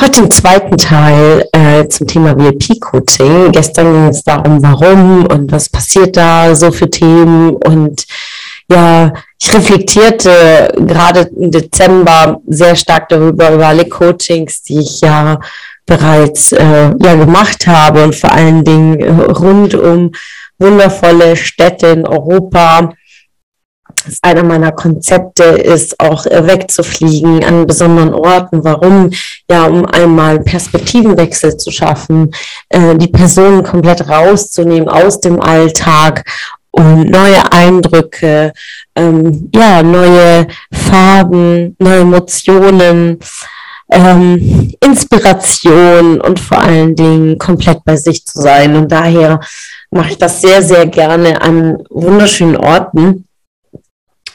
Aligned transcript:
Heute 0.00 0.20
im 0.20 0.30
zweiten 0.30 0.76
Teil 0.76 1.44
äh, 1.50 1.88
zum 1.88 2.06
Thema 2.06 2.38
VIP-Coaching. 2.38 3.50
Gestern 3.50 3.92
ging 3.92 4.06
es 4.06 4.22
darum, 4.22 4.62
warum 4.62 5.26
und 5.26 5.50
was 5.50 5.68
passiert 5.68 6.16
da 6.16 6.54
so 6.54 6.70
für 6.70 6.88
Themen. 6.88 7.56
Und 7.56 8.06
ja, 8.70 9.12
ich 9.40 9.52
reflektierte 9.52 10.72
gerade 10.86 11.28
im 11.36 11.50
Dezember 11.50 12.40
sehr 12.46 12.76
stark 12.76 13.08
darüber, 13.08 13.50
über 13.50 13.66
alle 13.66 13.88
Coachings, 13.88 14.62
die 14.62 14.78
ich 14.78 15.00
ja 15.00 15.40
bereits 15.84 16.52
äh, 16.52 16.92
ja 16.96 17.14
gemacht 17.16 17.66
habe 17.66 18.04
und 18.04 18.14
vor 18.14 18.30
allen 18.30 18.62
Dingen 18.62 19.02
rund 19.02 19.74
um 19.74 20.12
wundervolle 20.60 21.34
Städte 21.34 21.88
in 21.88 22.06
Europa, 22.06 22.92
einer 24.22 24.42
meiner 24.42 24.72
Konzepte 24.72 25.44
ist, 25.44 25.98
auch 26.00 26.26
äh, 26.26 26.46
wegzufliegen 26.46 27.44
an 27.44 27.66
besonderen 27.66 28.14
Orten. 28.14 28.64
Warum? 28.64 29.10
Ja, 29.50 29.66
um 29.66 29.86
einmal 29.86 30.40
Perspektivenwechsel 30.40 31.56
zu 31.56 31.70
schaffen, 31.70 32.32
äh, 32.68 32.96
die 32.96 33.08
Personen 33.08 33.62
komplett 33.62 34.08
rauszunehmen 34.08 34.88
aus 34.88 35.20
dem 35.20 35.40
Alltag 35.40 36.24
und 36.70 37.10
neue 37.10 37.52
Eindrücke, 37.52 38.52
ähm, 38.94 39.50
ja, 39.54 39.82
neue 39.82 40.46
Farben, 40.72 41.76
neue 41.78 42.00
Emotionen, 42.00 43.18
ähm, 43.90 44.74
Inspiration 44.84 46.20
und 46.20 46.38
vor 46.38 46.58
allen 46.58 46.94
Dingen 46.94 47.38
komplett 47.38 47.84
bei 47.84 47.96
sich 47.96 48.24
zu 48.26 48.40
sein. 48.40 48.76
Und 48.76 48.92
daher 48.92 49.40
mache 49.90 50.10
ich 50.10 50.18
das 50.18 50.40
sehr, 50.40 50.62
sehr 50.62 50.86
gerne 50.86 51.40
an 51.40 51.78
wunderschönen 51.90 52.56
Orten 52.56 53.27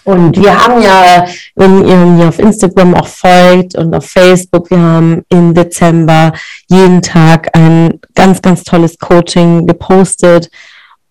und 0.05 0.37
wir 0.37 0.57
haben 0.57 0.81
ja, 0.81 1.25
wenn 1.55 1.85
ihr 1.87 1.95
mir 1.95 2.27
auf 2.27 2.39
Instagram 2.39 2.93
auch 2.95 3.07
folgt 3.07 3.75
und 3.75 3.93
auf 3.93 4.05
Facebook, 4.05 4.69
wir 4.69 4.79
haben 4.79 5.23
im 5.29 5.53
Dezember 5.53 6.33
jeden 6.67 7.01
Tag 7.01 7.49
ein 7.53 7.99
ganz, 8.13 8.41
ganz 8.41 8.63
tolles 8.63 8.97
Coaching 8.99 9.65
gepostet. 9.65 10.49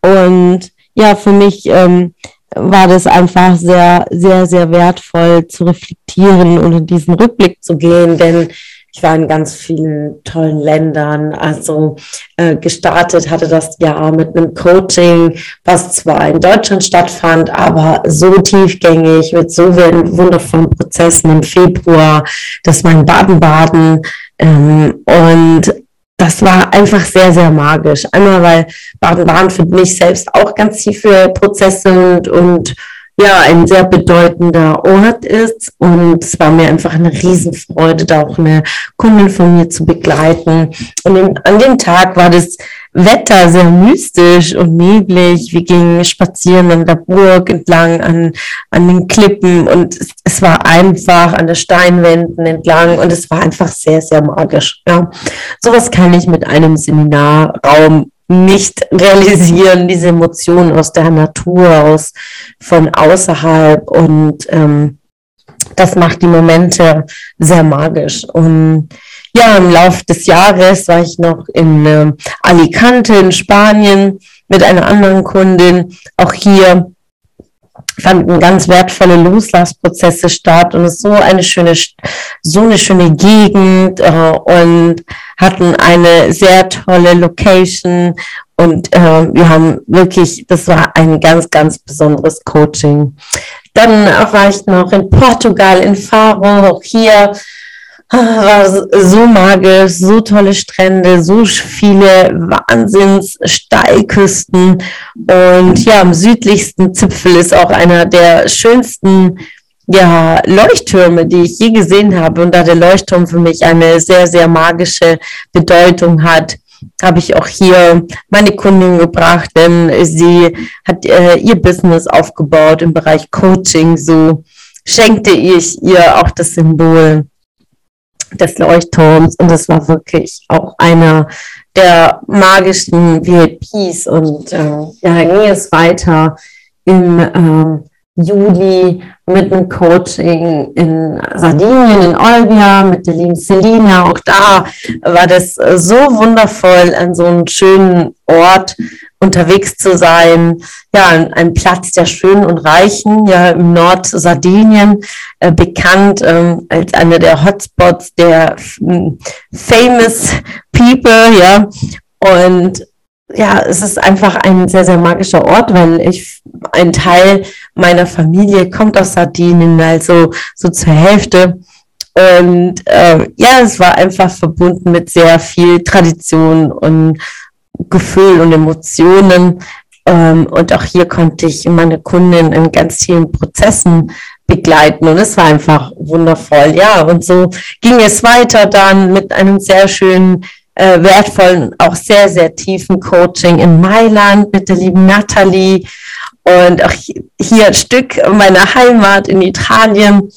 Und 0.02 0.70
ja, 0.94 1.14
für 1.16 1.32
mich 1.32 1.64
ähm, 1.66 2.14
war 2.54 2.86
das 2.86 3.06
einfach 3.06 3.56
sehr, 3.56 4.04
sehr, 4.10 4.46
sehr 4.46 4.70
wertvoll 4.70 5.46
zu 5.46 5.64
reflektieren 5.64 6.58
und 6.58 6.72
in 6.72 6.86
diesen 6.86 7.14
Rückblick 7.14 7.62
zu 7.62 7.77
gehen, 7.77 8.18
denn 8.18 8.48
ich 8.94 9.02
war 9.02 9.16
in 9.16 9.26
ganz 9.26 9.54
vielen 9.54 10.22
tollen 10.22 10.60
Ländern. 10.60 11.32
Also 11.32 11.96
äh, 12.36 12.56
gestartet 12.56 13.30
hatte 13.30 13.48
das 13.48 13.76
Jahr 13.78 14.12
mit 14.12 14.36
einem 14.36 14.52
Coaching, 14.52 15.38
was 15.64 15.92
zwar 15.92 16.28
in 16.28 16.40
Deutschland 16.40 16.84
stattfand, 16.84 17.48
aber 17.50 18.02
so 18.06 18.32
tiefgängig 18.40 19.32
mit 19.32 19.50
so 19.50 19.74
wundervollen 19.74 20.68
Prozessen 20.68 21.30
im 21.30 21.42
Februar. 21.42 22.24
Das 22.64 22.84
war 22.84 22.92
in 22.92 23.04
Baden-Baden. 23.06 24.02
Ähm, 24.38 25.02
und 25.06 25.74
das 26.18 26.42
war 26.42 26.72
einfach 26.74 27.04
sehr, 27.04 27.32
sehr 27.32 27.50
magisch. 27.50 28.06
Einmal, 28.12 28.42
weil 28.42 28.66
Baden-Baden 29.00 29.50
für 29.50 29.64
mich 29.64 29.96
selbst 29.96 30.32
auch 30.34 30.54
ganz 30.54 30.83
tiefe 30.83 31.33
Prozesse 31.34 31.90
und, 31.90 32.28
und 32.28 32.74
ja 33.20 33.40
ein 33.40 33.67
sehr 33.67 33.84
bedeutender 33.84 34.84
Ort 34.84 35.24
ist. 35.24 35.73
Und 35.78 36.23
es 36.23 36.39
war 36.39 36.50
mir 36.50 36.68
einfach 36.68 36.95
eine 36.95 37.12
Riesenfreude, 37.12 38.05
da 38.05 38.23
auch 38.23 38.39
eine 38.39 38.62
Kundin 38.96 39.30
von 39.30 39.56
mir 39.56 39.68
zu 39.68 39.84
begleiten. 39.84 40.70
Und 41.05 41.17
in, 41.17 41.39
an 41.45 41.58
dem 41.58 41.78
Tag 41.78 42.17
war 42.17 42.30
das 42.30 42.56
Wetter 42.95 43.48
sehr 43.48 43.64
mystisch 43.64 44.55
und 44.55 44.77
neblig. 44.77 45.52
Wir 45.52 45.64
gingen 45.64 46.05
spazieren 46.05 46.70
an 46.70 46.84
der 46.84 46.96
Burg 46.96 47.48
entlang, 47.48 48.00
an, 48.00 48.33
an 48.70 48.89
den 48.89 49.08
Klippen 49.08 49.67
und 49.67 49.98
es, 49.98 50.11
es 50.24 50.42
war 50.42 50.67
einfach 50.67 51.33
an 51.33 51.46
der 51.46 51.55
Steinwänden 51.55 52.44
entlang 52.44 52.98
und 52.98 53.11
es 53.11 53.30
war 53.30 53.42
einfach 53.42 53.68
sehr, 53.68 54.02
sehr 54.02 54.23
magisch. 54.23 54.83
Ja. 54.86 55.11
Sowas 55.62 55.90
kann 55.90 56.12
ich 56.12 56.27
mit 56.27 56.46
einem 56.46 56.77
Seminarraum 56.77 58.11
nicht 58.32 58.86
realisieren, 58.90 59.86
diese 59.86 60.08
Emotionen 60.08 60.72
aus 60.72 60.92
der 60.92 61.10
Natur, 61.10 61.68
aus 61.84 62.12
von 62.60 62.88
außerhalb 62.94 63.88
und 63.90 64.46
ähm, 64.48 64.98
das 65.76 65.94
macht 65.94 66.22
die 66.22 66.26
Momente 66.26 67.04
sehr 67.38 67.62
magisch. 67.62 68.24
Und 68.24 68.88
ja, 69.34 69.56
im 69.56 69.70
Laufe 69.70 70.04
des 70.04 70.26
Jahres 70.26 70.88
war 70.88 71.02
ich 71.02 71.18
noch 71.18 71.46
in 71.54 71.86
äh, 71.86 72.12
Alicante 72.42 73.14
in 73.14 73.32
Spanien 73.32 74.18
mit 74.48 74.62
einer 74.62 74.86
anderen 74.86 75.24
Kundin. 75.24 75.96
Auch 76.16 76.32
hier 76.32 76.92
fanden 78.01 78.41
ganz 78.41 78.69
wertvolle 78.69 79.17
Loslassprozesse 79.17 80.29
statt 80.29 80.75
und 80.75 80.85
es 80.85 80.95
ist 80.95 81.03
so 81.03 81.13
eine 81.13 81.42
schöne, 81.42 81.75
so 82.42 82.61
eine 82.61 82.79
schöne 82.79 83.14
Gegend 83.14 84.01
äh, 84.01 84.33
und 84.45 84.97
hatten 85.36 85.75
eine 85.77 86.33
sehr 86.33 86.69
tolle 86.69 87.14
Location 87.14 88.14
und 88.57 88.95
äh, 88.95 89.35
wir 89.35 89.48
haben 89.48 89.80
wirklich, 89.86 90.45
das 90.47 90.69
war 90.69 90.97
ein 90.97 91.19
ganz, 91.19 91.51
ganz 91.51 91.79
besonderes 91.79 92.42
Coaching. 92.45 93.17
Dann 93.75 94.07
war 94.07 94.48
ich 94.48 94.64
noch 94.67 94.92
in 94.92 95.09
Portugal, 95.09 95.80
in 95.80 95.97
Faro, 95.97 96.69
auch 96.69 96.83
hier 96.83 97.33
war 98.12 99.02
so 99.02 99.27
magisch, 99.27 99.92
so 99.92 100.20
tolle 100.20 100.52
Strände, 100.52 101.23
so 101.23 101.46
viele 101.46 102.30
Wahnsinns-Steilküsten. 102.68 104.83
Und 105.17 105.84
ja, 105.86 106.02
am 106.02 106.12
südlichsten 106.12 106.92
Zipfel 106.92 107.36
ist 107.36 107.55
auch 107.55 107.70
einer 107.70 108.05
der 108.05 108.48
schönsten 108.48 109.39
ja, 109.86 110.42
Leuchttürme, 110.45 111.24
die 111.24 111.45
ich 111.45 111.58
je 111.58 111.70
gesehen 111.70 112.14
habe. 112.14 112.42
Und 112.42 112.55
da 112.55 112.62
der 112.62 112.74
Leuchtturm 112.74 113.27
für 113.27 113.39
mich 113.39 113.64
eine 113.64 113.98
sehr, 113.98 114.27
sehr 114.27 114.46
magische 114.46 115.18
Bedeutung 115.50 116.23
hat, 116.23 116.58
habe 117.02 117.18
ich 117.18 117.34
auch 117.34 117.46
hier 117.46 118.06
meine 118.29 118.52
Kundin 118.52 118.98
gebracht, 118.98 119.48
denn 119.56 119.90
sie 120.05 120.55
hat 120.86 121.06
äh, 121.06 121.36
ihr 121.36 121.56
Business 121.56 122.06
aufgebaut 122.06 122.83
im 122.83 122.92
Bereich 122.92 123.30
Coaching. 123.30 123.96
So 123.96 124.44
schenkte 124.84 125.30
ich 125.30 125.80
ihr 125.83 126.18
auch 126.18 126.30
das 126.30 126.55
Symbol 126.55 127.24
des 128.34 128.58
Leuchtturms 128.58 129.37
und 129.37 129.50
das 129.50 129.69
war 129.69 129.87
wirklich 129.88 130.44
auch 130.48 130.75
einer 130.78 131.28
der 131.76 132.20
magischen 132.26 133.25
VIPs 133.25 134.06
und 134.06 134.52
äh, 134.52 134.87
ja, 135.00 135.22
ging 135.22 135.50
es 135.50 135.70
weiter 135.72 136.37
im 136.84 137.19
äh, 137.19 137.88
Juli 138.14 139.02
mit 139.26 139.52
einem 139.52 139.69
Coaching 139.69 140.72
in 140.75 141.20
Sardinien, 141.34 142.02
in 142.02 142.16
Olbia, 142.16 142.84
mit 142.84 143.06
der 143.06 143.14
lieben 143.14 143.34
Selina. 143.34 144.10
Auch 144.10 144.19
da 144.20 144.66
war 145.02 145.26
das 145.26 145.54
so 145.54 145.94
wundervoll, 145.94 146.94
an 146.94 147.14
so 147.14 147.25
einem 147.25 147.46
schönen 147.46 148.14
Ort 148.26 148.76
unterwegs 149.22 149.76
zu 149.76 149.96
sein. 149.96 150.56
Ja, 150.94 151.08
ein 151.32 151.55
Platz 151.55 151.93
der 151.93 152.06
Schönen 152.06 152.44
und 152.44 152.58
Reichen, 152.58 153.26
ja, 153.26 153.50
im 153.50 153.72
Nord-Sardinien, 153.72 155.02
äh, 155.40 155.52
bekannt 155.52 156.20
ähm, 156.25 156.66
als 156.69 156.93
einer 156.93 157.19
der 157.19 157.44
Hotspots 157.44 158.14
der 158.14 158.56
famous 159.52 160.31
people, 160.73 161.38
ja. 161.38 161.69
Und 162.19 162.87
ja, 163.35 163.61
es 163.61 163.81
ist 163.81 164.02
einfach 164.02 164.37
ein 164.37 164.69
sehr, 164.69 164.85
sehr 164.85 164.99
magischer 164.99 165.44
Ort, 165.44 165.73
weil 165.73 166.00
ich, 166.00 166.43
ein 166.73 166.93
Teil 166.93 167.44
meiner 167.75 168.06
Familie 168.06 168.69
kommt 168.70 168.99
aus 168.99 169.14
Sardinien, 169.14 169.81
also 169.81 170.32
so 170.55 170.69
zur 170.69 170.93
Hälfte. 170.93 171.61
Und 172.14 172.87
äh, 172.87 173.26
ja, 173.37 173.61
es 173.62 173.81
war 173.81 173.94
einfach 173.94 174.31
verbunden 174.31 174.91
mit 174.93 175.08
sehr 175.08 175.38
viel 175.38 175.82
Tradition 175.82 176.70
und 176.70 177.19
Gefühl 177.88 178.40
und 178.40 178.52
Emotionen. 178.52 179.61
Ähm, 180.06 180.46
und 180.46 180.73
auch 180.73 180.82
hier 180.82 181.06
konnte 181.06 181.46
ich 181.46 181.64
meine 181.69 181.99
Kunden 181.99 182.52
in 182.52 182.73
ganz 182.73 183.05
vielen 183.05 183.31
Prozessen 183.31 184.11
begleiten 184.46 185.06
und 185.06 185.19
es 185.19 185.37
war 185.37 185.44
einfach 185.44 185.93
wundervoll. 185.96 186.75
Ja, 186.76 187.02
und 187.02 187.25
so 187.25 187.50
ging 187.81 187.99
es 188.00 188.23
weiter 188.23 188.67
dann 188.67 189.12
mit 189.12 189.32
einem 189.32 189.61
sehr 189.61 189.87
schönen 189.88 190.44
äh, 190.75 191.02
wertvollen, 191.02 191.75
auch 191.79 191.94
sehr, 191.94 192.29
sehr 192.29 192.55
tiefen 192.55 192.99
Coaching 193.00 193.58
in 193.58 193.81
Mailand 193.81 194.52
mit 194.52 194.69
der 194.69 194.76
lieben 194.76 195.06
Nathalie 195.06 195.85
und 196.44 196.85
auch 196.85 196.93
hier 197.40 197.67
ein 197.67 197.75
Stück 197.75 198.17
meiner 198.32 198.75
Heimat 198.75 199.28
in 199.28 199.43
Italien. 199.43 200.31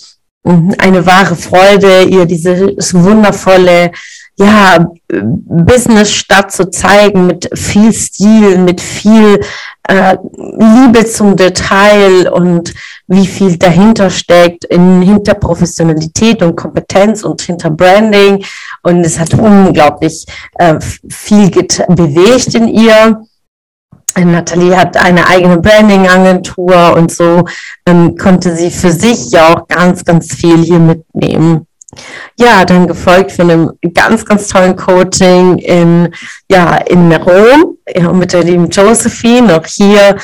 Eine 0.77 1.03
wahre 1.07 1.36
Freude, 1.36 2.03
ihr 2.03 2.25
dieses 2.25 2.94
wundervolle 2.94 3.91
ja, 4.38 4.86
Business 5.08 6.12
statt 6.12 6.52
zu 6.52 6.70
zeigen 6.70 7.28
mit 7.28 7.50
viel 7.58 7.94
Stil, 7.94 8.58
mit 8.58 8.82
viel 8.82 9.40
äh, 9.88 10.18
Liebe 10.36 11.06
zum 11.06 11.36
Detail 11.36 12.30
und 12.30 12.74
wie 13.08 13.26
viel 13.26 13.58
dahinter 13.58 14.10
steckt, 14.10 14.66
in, 14.66 15.02
hinter 15.02 15.36
Professionalität 15.36 16.42
und 16.42 16.56
Kompetenz 16.56 17.24
und 17.24 17.42
hinter 17.42 17.70
Branding. 17.70 18.44
Und 18.84 19.06
es 19.06 19.20
hat 19.20 19.34
unglaublich 19.36 20.26
äh, 20.56 20.80
viel 21.10 21.50
bewegt 21.50 22.56
in 22.56 22.68
ihr. 22.68 23.22
Nathalie 24.18 24.78
hat 24.78 24.96
eine 24.98 25.28
eigene 25.28 25.58
Branding-Agentur 25.58 26.94
und 26.96 27.12
so 27.12 27.46
ähm, 27.86 28.16
konnte 28.16 28.56
sie 28.56 28.72
für 28.72 28.92
sich 28.92 29.32
ja 29.32 29.54
auch 29.54 29.68
ganz, 29.68 30.06
ganz 30.06 30.34
viel 30.34 30.58
hier 30.58 30.80
mitnehmen. 30.80 31.68
Ja, 32.38 32.65
dann 32.65 32.88
gefolgt 32.88 33.31
von 33.31 33.50
einem 33.50 33.71
ganz, 33.94 34.25
ganz 34.25 34.47
tollen 34.47 34.75
Coaching 34.75 35.57
in, 35.57 36.13
ja, 36.50 36.77
in 36.77 37.12
Rom, 37.13 37.77
ja, 37.94 38.12
mit 38.12 38.33
der 38.33 38.44
lieben 38.44 38.69
Josephine, 38.69 39.57
auch 39.57 39.65
hier 39.65 40.18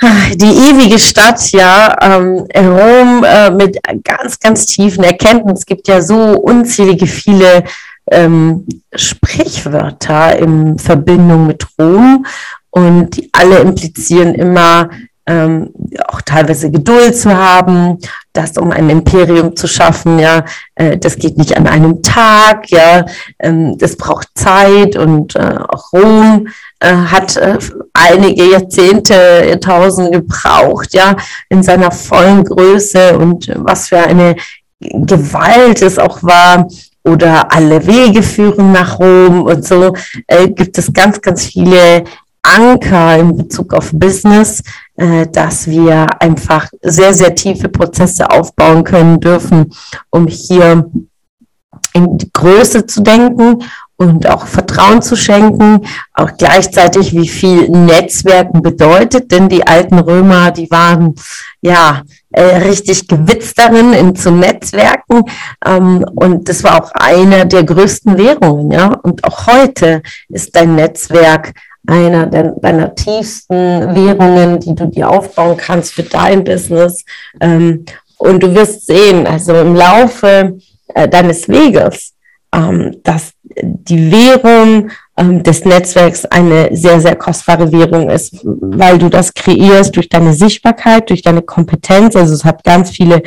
ah, 0.00 0.34
die 0.34 0.70
ewige 0.70 0.98
Stadt, 0.98 1.52
ja, 1.52 1.96
ähm, 2.00 2.46
Rom 2.54 3.24
äh, 3.24 3.50
mit 3.50 3.78
ganz, 4.04 4.38
ganz 4.38 4.66
tiefen 4.66 5.04
Erkenntnissen. 5.04 5.56
Es 5.58 5.66
gibt 5.66 5.88
ja 5.88 6.02
so 6.02 6.38
unzählige 6.38 7.06
viele 7.06 7.64
ähm, 8.10 8.66
Sprichwörter 8.94 10.38
in 10.38 10.78
Verbindung 10.78 11.46
mit 11.46 11.66
Rom 11.78 12.26
und 12.70 13.16
die 13.16 13.30
alle 13.32 13.58
implizieren 13.58 14.34
immer 14.34 14.90
ähm, 15.32 15.70
auch 16.08 16.20
teilweise 16.20 16.70
Geduld 16.70 17.16
zu 17.16 17.34
haben, 17.34 17.98
das 18.34 18.56
um 18.58 18.70
ein 18.70 18.90
Imperium 18.90 19.56
zu 19.56 19.66
schaffen, 19.66 20.18
ja, 20.18 20.44
äh, 20.74 20.98
das 20.98 21.16
geht 21.16 21.38
nicht 21.38 21.56
an 21.56 21.66
einem 21.66 22.02
Tag, 22.02 22.70
ja, 22.70 23.06
ähm, 23.38 23.78
das 23.78 23.96
braucht 23.96 24.28
Zeit 24.34 24.96
und 24.96 25.34
äh, 25.36 25.56
auch 25.68 25.92
Rom 25.92 26.48
äh, 26.80 26.94
hat 26.94 27.36
äh, 27.36 27.58
einige 27.94 28.50
Jahrzehnte, 28.50 29.14
Jahrtausende 29.48 30.10
gebraucht, 30.20 30.92
ja, 30.92 31.16
in 31.48 31.62
seiner 31.62 31.90
vollen 31.90 32.44
Größe 32.44 33.18
und 33.18 33.50
was 33.56 33.88
für 33.88 33.98
eine 33.98 34.36
Gewalt 34.80 35.80
es 35.80 35.98
auch 35.98 36.22
war, 36.22 36.66
oder 37.04 37.52
alle 37.52 37.84
Wege 37.84 38.22
führen 38.22 38.70
nach 38.70 39.00
Rom 39.00 39.42
und 39.42 39.66
so 39.66 39.92
äh, 40.28 40.48
gibt 40.48 40.78
es 40.78 40.92
ganz, 40.92 41.20
ganz 41.20 41.46
viele 41.46 42.04
Anker 42.42 43.18
in 43.18 43.36
Bezug 43.36 43.72
auf 43.72 43.90
Business, 43.92 44.62
äh, 44.96 45.26
dass 45.26 45.66
wir 45.66 46.06
einfach 46.20 46.68
sehr, 46.82 47.14
sehr 47.14 47.34
tiefe 47.34 47.68
Prozesse 47.68 48.30
aufbauen 48.30 48.84
können 48.84 49.20
dürfen, 49.20 49.72
um 50.10 50.26
hier 50.26 50.90
in 51.94 52.18
die 52.18 52.30
Größe 52.32 52.86
zu 52.86 53.02
denken 53.02 53.62
und 53.96 54.26
auch 54.28 54.46
Vertrauen 54.46 55.02
zu 55.02 55.16
schenken, 55.16 55.86
auch 56.14 56.30
gleichzeitig 56.36 57.14
wie 57.14 57.28
viel 57.28 57.68
Netzwerken 57.68 58.62
bedeutet, 58.62 59.30
denn 59.30 59.48
die 59.48 59.66
alten 59.66 59.98
Römer, 59.98 60.50
die 60.50 60.70
waren 60.70 61.14
ja 61.60 62.02
äh, 62.30 62.42
richtig 62.42 63.06
gewitzt 63.06 63.58
darin, 63.58 63.92
in 63.92 64.16
zu 64.16 64.30
Netzwerken. 64.30 65.22
Ähm, 65.64 66.04
und 66.14 66.48
das 66.48 66.64
war 66.64 66.82
auch 66.82 66.90
eine 66.94 67.46
der 67.46 67.64
größten 67.64 68.18
Währungen, 68.18 68.72
ja. 68.72 68.88
Und 69.02 69.22
auch 69.24 69.46
heute 69.46 70.02
ist 70.28 70.56
dein 70.56 70.74
Netzwerk 70.74 71.52
einer 71.86 72.26
deiner 72.26 72.94
tiefsten 72.94 73.54
Währungen, 73.94 74.60
die 74.60 74.74
du 74.74 74.86
dir 74.86 75.10
aufbauen 75.10 75.56
kannst 75.56 75.92
für 75.92 76.04
dein 76.04 76.44
Business. 76.44 77.04
Ähm, 77.40 77.84
und 78.18 78.42
du 78.42 78.54
wirst 78.54 78.86
sehen, 78.86 79.26
also 79.26 79.54
im 79.54 79.74
Laufe 79.74 80.58
äh, 80.94 81.08
deines 81.08 81.48
Weges, 81.48 82.14
ähm, 82.54 83.00
dass 83.02 83.32
die 83.60 84.12
Währung 84.12 84.90
ähm, 85.16 85.42
des 85.42 85.64
Netzwerks 85.64 86.24
eine 86.26 86.74
sehr, 86.76 87.00
sehr 87.00 87.16
kostbare 87.16 87.72
Währung 87.72 88.10
ist, 88.10 88.40
weil 88.44 88.98
du 88.98 89.08
das 89.08 89.34
kreierst 89.34 89.96
durch 89.96 90.08
deine 90.08 90.34
Sichtbarkeit, 90.34 91.10
durch 91.10 91.22
deine 91.22 91.42
Kompetenz. 91.42 92.14
Also 92.16 92.34
es 92.34 92.44
hat 92.44 92.64
ganz 92.64 92.90
viele 92.90 93.22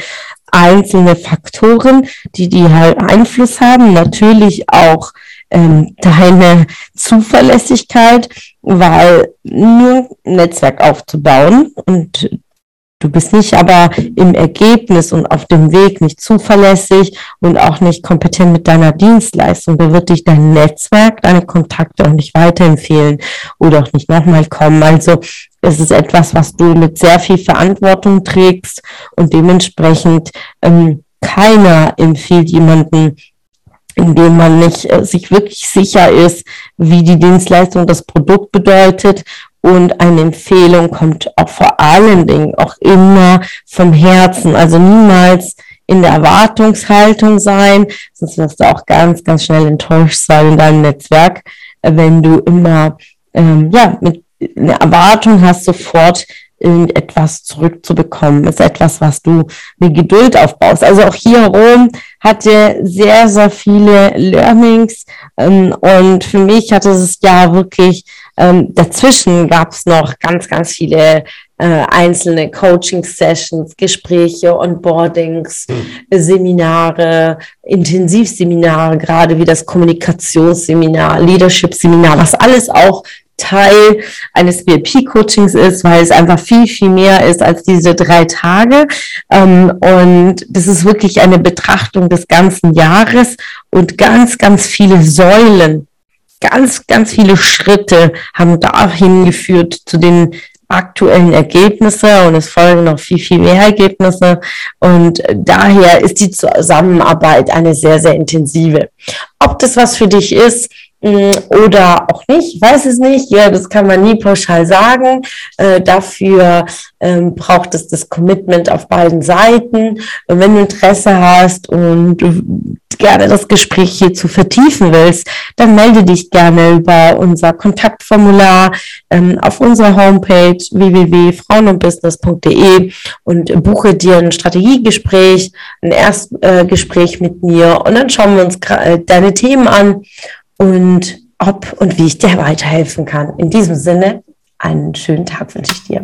einzelne 0.51 1.15
Faktoren, 1.15 2.07
die 2.35 2.49
die 2.49 2.69
halt 2.69 2.97
Einfluss 2.99 3.59
haben. 3.59 3.93
Natürlich 3.93 4.69
auch 4.69 5.11
ähm, 5.51 5.95
deine 6.01 6.67
Zuverlässigkeit, 6.95 8.29
weil 8.61 9.33
nur 9.43 10.09
ein 10.25 10.35
Netzwerk 10.35 10.81
aufzubauen 10.81 11.73
und 11.85 12.29
du 12.99 13.09
bist 13.09 13.33
nicht 13.33 13.53
aber 13.53 13.91
im 14.15 14.33
Ergebnis 14.33 15.13
und 15.13 15.27
auf 15.27 15.45
dem 15.45 15.71
Weg 15.71 16.01
nicht 16.01 16.19
zuverlässig 16.19 17.17
und 17.39 17.57
auch 17.57 17.79
nicht 17.81 18.03
kompetent 18.03 18.53
mit 18.53 18.67
deiner 18.67 18.91
Dienstleistung, 18.91 19.77
da 19.77 19.91
wird 19.91 20.09
dich 20.09 20.23
dein 20.23 20.53
Netzwerk, 20.53 21.21
deine 21.21 21.45
Kontakte 21.45 22.05
auch 22.05 22.13
nicht 22.13 22.33
weiterempfehlen 22.33 23.19
oder 23.59 23.83
auch 23.83 23.93
nicht 23.93 24.09
nochmal 24.09 24.45
kommen. 24.45 24.81
Also 24.81 25.19
es 25.61 25.79
ist 25.79 25.91
etwas, 25.91 26.33
was 26.33 26.55
du 26.55 26.63
mit 26.75 26.97
sehr 26.97 27.19
viel 27.19 27.37
Verantwortung 27.37 28.23
trägst 28.23 28.81
und 29.15 29.33
dementsprechend 29.33 30.31
ähm, 30.61 31.03
keiner 31.21 31.93
empfiehlt 31.97 32.49
jemanden 32.49 33.15
indem 33.95 34.37
man 34.37 34.59
nicht 34.59 34.91
äh, 34.91 35.03
sich 35.03 35.31
wirklich 35.31 35.67
sicher 35.67 36.09
ist, 36.09 36.45
wie 36.77 37.03
die 37.03 37.19
Dienstleistung 37.19 37.87
das 37.87 38.03
Produkt 38.03 38.51
bedeutet. 38.51 39.23
Und 39.61 39.99
eine 39.99 40.21
Empfehlung 40.21 40.91
kommt 40.91 41.31
auch 41.37 41.49
vor 41.49 41.79
allen 41.79 42.27
Dingen 42.27 42.53
auch 42.55 42.77
immer 42.79 43.41
vom 43.65 43.93
Herzen, 43.93 44.55
also 44.55 44.77
niemals 44.77 45.55
in 45.87 46.01
der 46.01 46.11
Erwartungshaltung 46.11 47.39
sein, 47.39 47.87
sonst 48.13 48.37
wirst 48.37 48.59
du 48.59 48.63
auch 48.65 48.85
ganz, 48.85 49.23
ganz 49.23 49.45
schnell 49.45 49.67
enttäuscht 49.67 50.25
sein 50.25 50.49
in 50.49 50.57
deinem 50.57 50.81
Netzwerk, 50.81 51.43
äh, 51.81 51.91
wenn 51.95 52.21
du 52.21 52.39
immer 52.39 52.97
ähm, 53.33 53.71
ja 53.73 53.97
mit 54.01 54.23
einer 54.57 54.75
Erwartung 54.75 55.41
hast, 55.41 55.65
sofort 55.65 56.25
irgendetwas 56.57 57.43
zurückzubekommen, 57.43 58.45
ist 58.45 58.61
etwas, 58.61 59.01
was 59.01 59.21
du 59.21 59.47
mit 59.77 59.93
Geduld 59.95 60.37
aufbaust. 60.37 60.83
Also 60.83 61.03
auch 61.03 61.15
hier 61.15 61.45
Rom 61.45 61.89
hatte 62.19 62.79
sehr, 62.83 63.27
sehr 63.27 63.49
viele 63.49 64.13
Learnings 64.17 65.05
ähm, 65.37 65.75
und 65.79 66.23
für 66.23 66.39
mich 66.39 66.71
hatte 66.71 66.89
es 66.89 67.19
ja 67.21 67.53
wirklich, 67.53 68.05
ähm, 68.37 68.73
dazwischen 68.73 69.47
gab 69.47 69.71
es 69.71 69.85
noch 69.85 70.17
ganz, 70.19 70.47
ganz 70.47 70.71
viele 70.71 71.23
äh, 71.57 71.85
einzelne 71.89 72.51
Coaching-Sessions, 72.51 73.75
Gespräche, 73.77 74.57
Onboardings, 74.57 75.67
mhm. 75.69 76.19
Seminare, 76.19 77.37
Intensivseminare, 77.63 78.97
gerade 78.97 79.37
wie 79.37 79.45
das 79.45 79.65
Kommunikationsseminar, 79.65 81.21
Leadership-Seminar, 81.21 82.17
was 82.17 82.33
alles 82.33 82.69
auch 82.69 83.03
Teil 83.37 84.01
eines 84.33 84.65
VIP-Coachings 84.65 85.55
ist, 85.55 85.83
weil 85.83 86.01
es 86.01 86.11
einfach 86.11 86.39
viel, 86.39 86.67
viel 86.67 86.89
mehr 86.89 87.25
ist 87.25 87.41
als 87.41 87.63
diese 87.63 87.95
drei 87.95 88.25
Tage. 88.25 88.87
Ähm, 89.29 89.73
und 89.79 90.45
das 90.49 90.67
ist 90.67 90.85
wirklich 90.85 91.21
eine 91.21 91.39
Betrachtung 91.39 92.09
des 92.09 92.27
ganzen 92.27 92.73
Jahres 92.73 93.37
und 93.71 93.97
ganz, 93.97 94.37
ganz 94.37 94.65
viele 94.65 95.01
Säulen, 95.01 95.87
ganz, 96.39 96.85
ganz 96.87 97.11
viele 97.11 97.37
Schritte 97.37 98.13
haben 98.33 98.59
dahin 98.59 99.25
geführt 99.25 99.77
zu 99.85 99.97
den 99.97 100.35
aktuellen 100.67 101.33
Ergebnisse 101.33 102.27
und 102.27 102.35
es 102.35 102.49
folgen 102.49 102.85
noch 102.85 102.99
viel, 102.99 103.19
viel 103.19 103.39
mehr 103.39 103.61
Ergebnisse. 103.61 104.41
Und 104.79 105.21
daher 105.33 106.01
ist 106.01 106.19
die 106.19 106.31
Zusammenarbeit 106.31 107.51
eine 107.51 107.75
sehr, 107.75 107.99
sehr 107.99 108.15
intensive. 108.15 108.89
Ob 109.39 109.59
das 109.59 109.77
was 109.77 109.97
für 109.97 110.07
dich 110.07 110.33
ist, 110.33 110.71
oder 111.05 112.07
auch 112.11 112.23
nicht, 112.27 112.61
weiß 112.61 112.85
es 112.87 112.97
nicht. 112.97 113.29
Ja, 113.29 113.49
das 113.49 113.69
kann 113.69 113.87
man 113.87 114.01
nie 114.01 114.15
pauschal 114.15 114.65
sagen. 114.65 115.21
Äh, 115.57 115.81
dafür 115.81 116.65
ähm, 116.99 117.35
braucht 117.35 117.75
es 117.75 117.87
das 117.87 118.09
Commitment 118.09 118.71
auf 118.71 118.87
beiden 118.87 119.21
Seiten. 119.21 119.99
Und 120.27 120.39
wenn 120.39 120.55
du 120.55 120.61
Interesse 120.61 121.15
hast 121.15 121.69
und 121.69 122.23
gerne 122.97 123.27
das 123.27 123.47
Gespräch 123.47 123.99
hier 123.99 124.11
zu 124.13 124.27
vertiefen 124.27 124.91
willst, 124.91 125.29
dann 125.55 125.75
melde 125.75 126.03
dich 126.03 126.31
gerne 126.31 126.71
über 126.71 127.19
unser 127.19 127.53
Kontaktformular 127.53 128.71
ähm, 129.09 129.39
auf 129.39 129.61
unserer 129.61 129.95
Homepage 129.95 130.57
www.frauenundbusiness.de 130.71 132.91
und 133.23 133.63
buche 133.63 133.93
dir 133.93 134.17
ein 134.17 134.31
Strategiegespräch, 134.31 135.51
ein 135.81 135.91
Erstgespräch 135.91 137.15
äh, 137.15 137.23
mit 137.23 137.43
mir 137.43 137.83
und 137.85 137.95
dann 137.95 138.09
schauen 138.09 138.37
wir 138.37 138.45
uns 138.45 138.57
äh, 138.69 138.99
deine 139.05 139.33
Themen 139.33 139.67
an 139.67 140.03
und 140.57 141.19
ob 141.39 141.73
und 141.79 141.97
wie 141.97 142.07
ich 142.07 142.17
dir 142.17 142.37
weiterhelfen 142.37 143.05
kann. 143.05 143.37
In 143.37 143.49
diesem 143.49 143.75
Sinne, 143.75 144.23
einen 144.57 144.95
schönen 144.95 145.25
Tag 145.25 145.53
wünsche 145.55 145.73
ich 145.73 145.83
dir. 145.83 146.03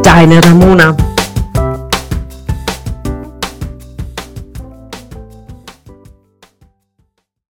deine 0.01 0.39
Ramona. 0.41 1.10